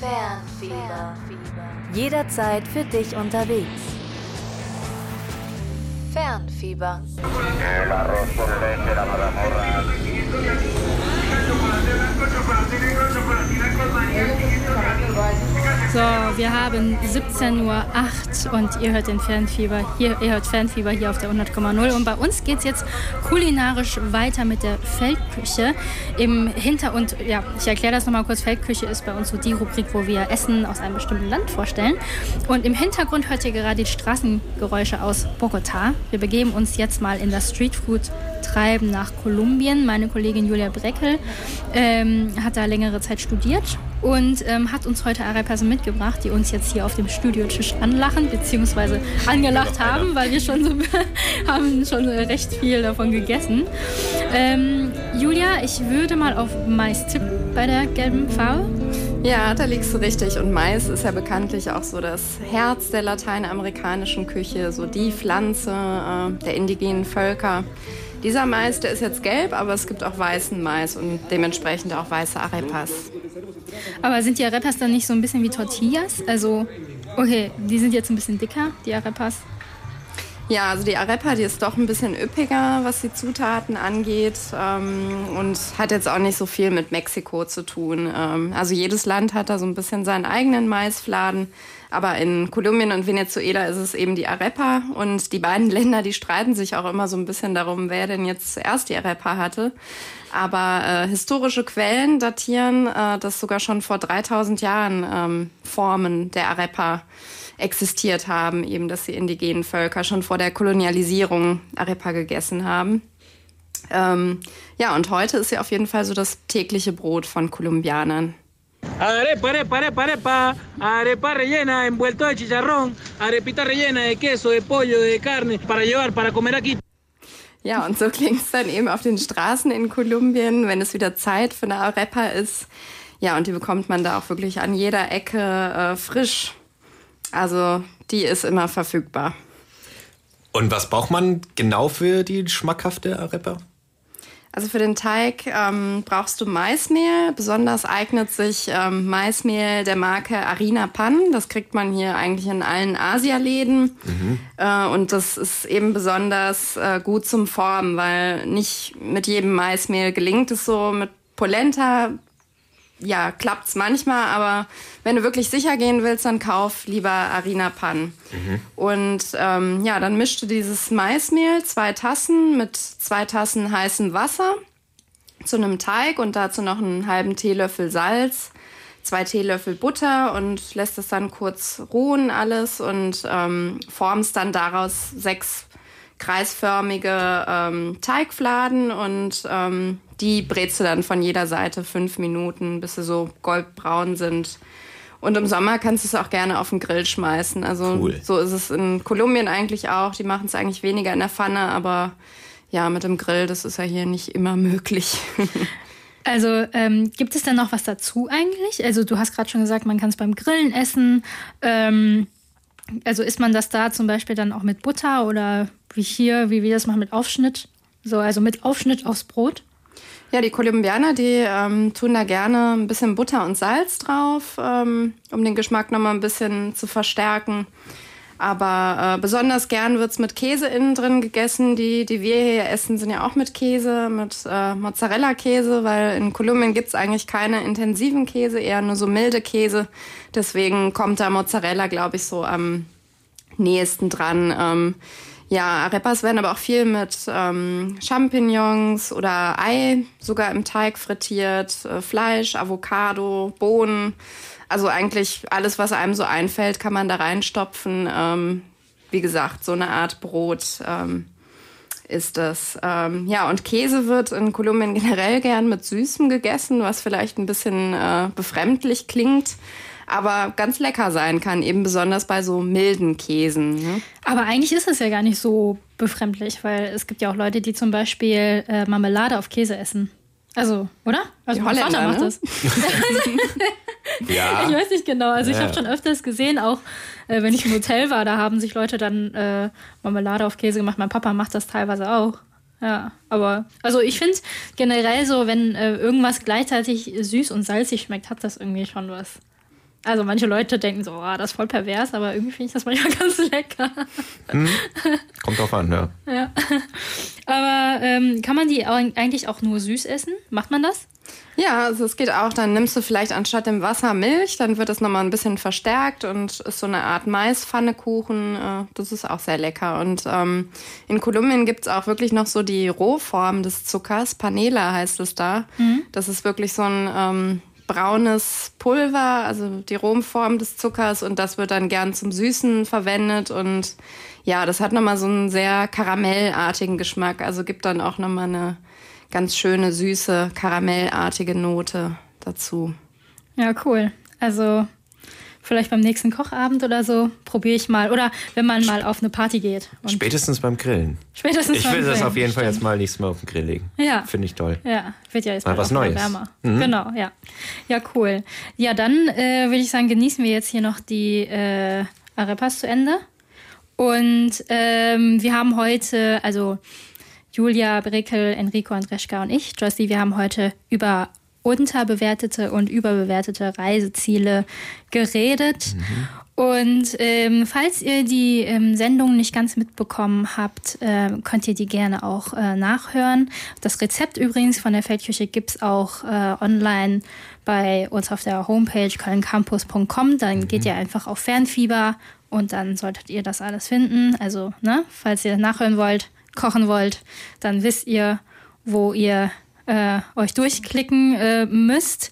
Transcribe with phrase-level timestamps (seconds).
[0.00, 1.14] Fernfieber.
[1.92, 3.82] Jederzeit für dich unterwegs.
[6.10, 7.02] Fernfieber.
[15.92, 21.10] So, wir haben 17.08 Uhr und ihr hört den Fernfieber hier, ihr hört Fernfieber hier
[21.10, 22.84] auf der 100,0 und bei uns geht es jetzt
[23.28, 25.74] kulinarisch weiter mit der Feldküche.
[26.16, 29.86] Im Hintergrund, ja, ich erkläre das nochmal kurz, Feldküche ist bei uns so die Rubrik,
[29.92, 31.96] wo wir Essen aus einem bestimmten Land vorstellen.
[32.46, 35.94] Und im Hintergrund hört ihr gerade die Straßengeräusche aus Bogota.
[36.10, 38.02] Wir begeben uns jetzt mal in das Streetfood
[38.44, 39.86] treiben nach Kolumbien.
[39.86, 41.18] Meine Kollegin Julia Breckel
[41.74, 46.50] ähm, hat da längere Zeit studiert und ähm, hat uns heute Arepas mitgebracht, die uns
[46.50, 48.98] jetzt hier auf dem Studiotisch anlachen bzw.
[49.26, 50.70] angelacht haben, weil wir schon so
[51.46, 53.64] haben schon recht viel davon gegessen.
[54.34, 58.68] Ähm, Julia, ich würde mal auf Mais tippen bei der gelben Farbe.
[59.22, 60.38] Ja, da liegst du richtig.
[60.38, 65.70] Und Mais ist ja bekanntlich auch so das Herz der lateinamerikanischen Küche, so die Pflanze
[65.70, 67.64] äh, der indigenen Völker.
[68.22, 72.10] Dieser Mais, der ist jetzt gelb, aber es gibt auch weißen Mais und dementsprechend auch
[72.10, 72.90] weiße Arepas.
[74.02, 76.22] Aber sind die Arepas dann nicht so ein bisschen wie Tortillas?
[76.26, 76.66] Also,
[77.16, 79.36] okay, die sind jetzt ein bisschen dicker, die Arepas.
[80.50, 85.28] Ja, also die Arepa, die ist doch ein bisschen üppiger, was die Zutaten angeht ähm,
[85.38, 88.12] und hat jetzt auch nicht so viel mit Mexiko zu tun.
[88.12, 91.52] Ähm, also jedes Land hat da so ein bisschen seinen eigenen Maisfladen.
[91.88, 94.82] Aber in Kolumbien und Venezuela ist es eben die Arepa.
[94.92, 98.24] Und die beiden Länder, die streiten sich auch immer so ein bisschen darum, wer denn
[98.24, 99.70] jetzt zuerst die Arepa hatte.
[100.32, 106.48] Aber äh, historische Quellen datieren, äh, dass sogar schon vor 3000 Jahren ähm, Formen der
[106.48, 107.02] Arepa
[107.60, 113.02] existiert haben, eben dass die indigenen Völker schon vor der Kolonialisierung Arepa gegessen haben.
[113.90, 114.40] Ähm,
[114.78, 118.34] ja, und heute ist sie auf jeden Fall so das tägliche Brot von Kolumbianern.
[118.98, 125.00] Arepa, arepa, arepa, arepa, arepa rellena, envuelto de chicharrón, arepita rellena de queso, de pollo,
[125.00, 126.78] de carne, para llevar, para comer aquí.
[127.62, 131.14] Ja, und so klingt es dann eben auf den Straßen in Kolumbien, wenn es wieder
[131.14, 132.66] Zeit für eine Arepa ist.
[133.18, 136.54] Ja, und die bekommt man da auch wirklich an jeder Ecke äh, frisch.
[137.32, 139.34] Also die ist immer verfügbar.
[140.52, 143.58] Und was braucht man genau für die schmackhafte Arepa?
[144.52, 147.32] Also für den Teig ähm, brauchst du Maismehl.
[147.36, 151.30] Besonders eignet sich ähm, Maismehl der Marke Arina Pan.
[151.30, 153.96] Das kriegt man hier eigentlich in allen Asialäden.
[154.02, 154.40] Mhm.
[154.56, 160.10] Äh, und das ist eben besonders äh, gut zum Formen, weil nicht mit jedem Maismehl
[160.10, 160.90] gelingt es so.
[160.90, 162.10] Mit Polenta
[163.00, 164.66] ja, klappt's manchmal, aber
[165.04, 168.12] wenn du wirklich sicher gehen willst, dann kauf lieber Arina Pan.
[168.32, 168.60] Mhm.
[168.76, 174.54] Und ähm, ja, dann mischst du dieses Maismehl, zwei Tassen mit zwei Tassen heißem Wasser
[175.44, 178.50] zu einem Teig und dazu noch einen halben Teelöffel Salz,
[179.02, 185.10] zwei Teelöffel Butter und lässt es dann kurz ruhen alles und ähm, formst dann daraus
[185.10, 185.66] sechs
[186.20, 192.94] kreisförmige ähm, Teigfladen und ähm, die brätst du dann von jeder Seite fünf Minuten, bis
[192.94, 194.58] sie so goldbraun sind.
[195.20, 197.64] Und im Sommer kannst du es auch gerne auf den Grill schmeißen.
[197.64, 198.20] Also cool.
[198.22, 200.14] so ist es in Kolumbien eigentlich auch.
[200.14, 202.12] Die machen es eigentlich weniger in der Pfanne, aber
[202.70, 205.18] ja, mit dem Grill, das ist ja hier nicht immer möglich.
[206.22, 208.84] Also ähm, gibt es denn noch was dazu eigentlich?
[208.84, 211.24] Also du hast gerade schon gesagt, man kann es beim Grillen essen.
[211.62, 212.26] Ähm,
[213.04, 216.62] also isst man das da zum Beispiel dann auch mit Butter oder wie hier, wie
[216.62, 217.68] wir das machen mit Aufschnitt?
[218.04, 219.62] So, also mit Aufschnitt aufs Brot?
[220.32, 225.14] Ja, die Kolumbianer, die ähm, tun da gerne ein bisschen Butter und Salz drauf, ähm,
[225.32, 227.66] um den Geschmack nochmal ein bisschen zu verstärken.
[228.40, 231.76] Aber äh, besonders gern wird's mit Käse innen drin gegessen.
[231.76, 236.32] Die, die wir hier essen, sind ja auch mit Käse, mit äh, Mozzarella-Käse, weil in
[236.32, 239.88] Kolumbien gibt's eigentlich keine intensiven Käse, eher nur so milde Käse.
[240.34, 242.86] Deswegen kommt da Mozzarella, glaube ich, so am
[243.58, 244.54] nächsten dran.
[244.58, 244.94] Ähm,
[245.50, 251.84] ja, Arepas werden aber auch viel mit ähm, Champignons oder Ei sogar im Teig frittiert,
[251.84, 254.14] äh, Fleisch, Avocado, Bohnen.
[254.68, 258.08] Also eigentlich alles, was einem so einfällt, kann man da reinstopfen.
[258.12, 258.62] Ähm,
[259.10, 261.26] wie gesagt, so eine Art Brot ähm,
[262.06, 262.78] ist das.
[262.80, 267.46] Ähm, ja, und Käse wird in Kolumbien generell gern mit Süßem gegessen, was vielleicht ein
[267.46, 269.56] bisschen äh, befremdlich klingt
[270.10, 273.76] aber ganz lecker sein kann, eben besonders bei so milden Käsen.
[273.76, 274.02] Ne?
[274.24, 277.60] Aber eigentlich ist es ja gar nicht so befremdlich, weil es gibt ja auch Leute,
[277.60, 280.10] die zum Beispiel äh, Marmelade auf Käse essen.
[280.56, 281.22] Also, oder?
[281.46, 282.24] Also, mein Vater macht ne?
[282.24, 282.40] das.
[284.28, 284.64] ja.
[284.68, 285.30] Ich weiß nicht genau.
[285.30, 285.62] Also, ich ja.
[285.62, 286.80] habe schon öfters gesehen, auch
[287.28, 289.70] äh, wenn ich im Hotel war, da haben sich Leute dann äh,
[290.02, 290.98] Marmelade auf Käse gemacht.
[290.98, 292.38] Mein Papa macht das teilweise auch.
[292.80, 294.38] Ja, aber also ich finde
[294.76, 299.38] generell so, wenn äh, irgendwas gleichzeitig süß und salzig schmeckt, hat das irgendwie schon was.
[300.02, 302.86] Also manche Leute denken so, oh, das ist voll pervers, aber irgendwie finde ich das
[302.86, 303.90] manchmal ganz lecker.
[304.52, 304.68] Mhm.
[305.42, 306.08] Kommt drauf an, ja.
[306.32, 306.52] ja.
[307.44, 310.32] Aber ähm, kann man die eigentlich auch nur süß essen?
[310.48, 311.06] Macht man das?
[311.56, 312.52] Ja, also es geht auch.
[312.52, 316.24] Dann nimmst du vielleicht anstatt dem Wasser Milch, dann wird das nochmal ein bisschen verstärkt
[316.24, 318.56] und ist so eine Art Maispfannekuchen.
[318.56, 320.00] Äh, das ist auch sehr lecker.
[320.00, 320.70] Und ähm,
[321.08, 324.34] in Kolumbien gibt es auch wirklich noch so die Rohform des Zuckers.
[324.34, 325.66] Panela heißt es da.
[325.76, 326.02] Mhm.
[326.12, 331.22] Das ist wirklich so ein ähm, braunes Pulver, also die Rohform des Zuckers.
[331.22, 333.50] Und das wird dann gern zum Süßen verwendet.
[333.50, 333.96] Und
[334.44, 337.42] ja, das hat nochmal so einen sehr karamellartigen Geschmack.
[337.42, 338.76] Also gibt dann auch nochmal eine
[339.32, 342.94] ganz schöne, süße, karamellartige Note dazu.
[343.56, 344.12] Ja, cool.
[344.38, 344.86] Also
[345.70, 348.10] vielleicht beim nächsten Kochabend oder so probiere ich mal.
[348.10, 349.88] Oder wenn man mal auf eine Party geht.
[350.08, 351.16] Spätestens beim Grillen.
[351.32, 352.18] Spätestens ich beim will Grillen.
[352.18, 353.90] das auf jeden Fall jetzt mal nächstes Mal auf den Grill legen.
[353.96, 354.24] Ja.
[354.24, 354.78] Finde ich toll.
[354.82, 356.16] Ja, wird ja jetzt Mal was Neues.
[356.16, 356.48] wärmer.
[356.64, 356.80] Mhm.
[356.80, 357.30] Genau, ja.
[357.86, 358.42] Ja, cool.
[358.76, 362.88] Ja, dann äh, würde ich sagen, genießen wir jetzt hier noch die äh, Arepas zu
[362.88, 363.12] Ende.
[363.94, 366.78] Und ähm, wir haben heute, also
[367.52, 371.28] Julia, Brekel, Enrico, Andreschka und ich, Josie, wir haben heute über
[371.62, 374.64] unterbewertete und überbewertete Reiseziele
[375.10, 375.94] geredet.
[376.54, 381.86] Und ähm, falls ihr die ähm, Sendung nicht ganz mitbekommen habt, äh, könnt ihr die
[381.86, 383.50] gerne auch äh, nachhören.
[383.80, 387.22] Das Rezept übrigens von der Feldküche gibt's auch äh, online
[387.64, 390.36] bei uns auf der Homepage kölncampus.com.
[390.36, 392.16] Dann geht ihr einfach auf Fernfieber
[392.50, 394.36] und dann solltet ihr das alles finden.
[394.38, 397.22] Also, ne, falls ihr nachhören wollt, kochen wollt,
[397.60, 398.40] dann wisst ihr,
[398.84, 399.50] wo ihr
[399.90, 402.30] äh, euch durchklicken äh, müsst.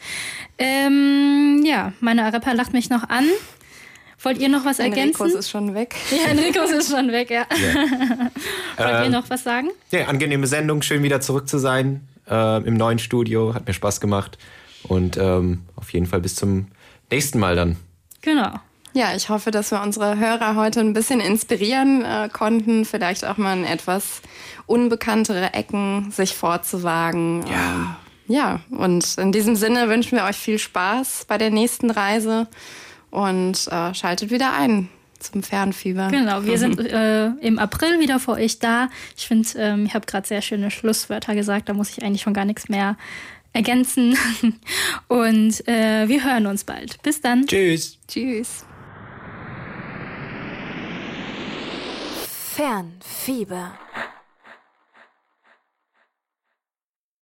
[0.58, 3.24] Ähm, ja, meine Arepa lacht mich noch an.
[4.22, 5.22] Wollt ihr noch was ergänzen?
[5.22, 5.94] Enricos ist schon weg.
[6.10, 7.46] ja, Enricos ist schon weg, ja.
[8.76, 9.68] Wollt ihr Ähm, noch was sagen?
[9.92, 13.54] Ja, angenehme Sendung, schön wieder zurück zu sein äh, im neuen Studio.
[13.54, 14.38] Hat mir Spaß gemacht.
[14.84, 16.66] Und ähm, auf jeden Fall bis zum
[17.10, 17.76] nächsten Mal dann.
[18.22, 18.54] Genau.
[18.94, 23.36] Ja, ich hoffe, dass wir unsere Hörer heute ein bisschen inspirieren äh, konnten, vielleicht auch
[23.36, 24.22] mal in etwas
[24.66, 27.44] unbekanntere Ecken sich vorzuwagen.
[27.46, 27.54] Ja.
[27.54, 27.96] Ähm,
[28.28, 32.46] ja, und in diesem Sinne wünschen wir euch viel Spaß bei der nächsten Reise
[33.10, 34.88] und äh, schaltet wieder ein
[35.18, 36.08] zum Fernfieber.
[36.08, 38.88] Genau, wir sind äh, im April wieder für euch da.
[39.16, 42.34] Ich finde, ähm, ich habe gerade sehr schöne Schlusswörter gesagt, da muss ich eigentlich schon
[42.34, 42.96] gar nichts mehr
[43.52, 44.16] ergänzen.
[45.08, 47.02] Und äh, wir hören uns bald.
[47.02, 47.46] Bis dann.
[47.46, 47.98] Tschüss.
[48.06, 48.64] Tschüss.
[52.58, 53.78] Fernfieber.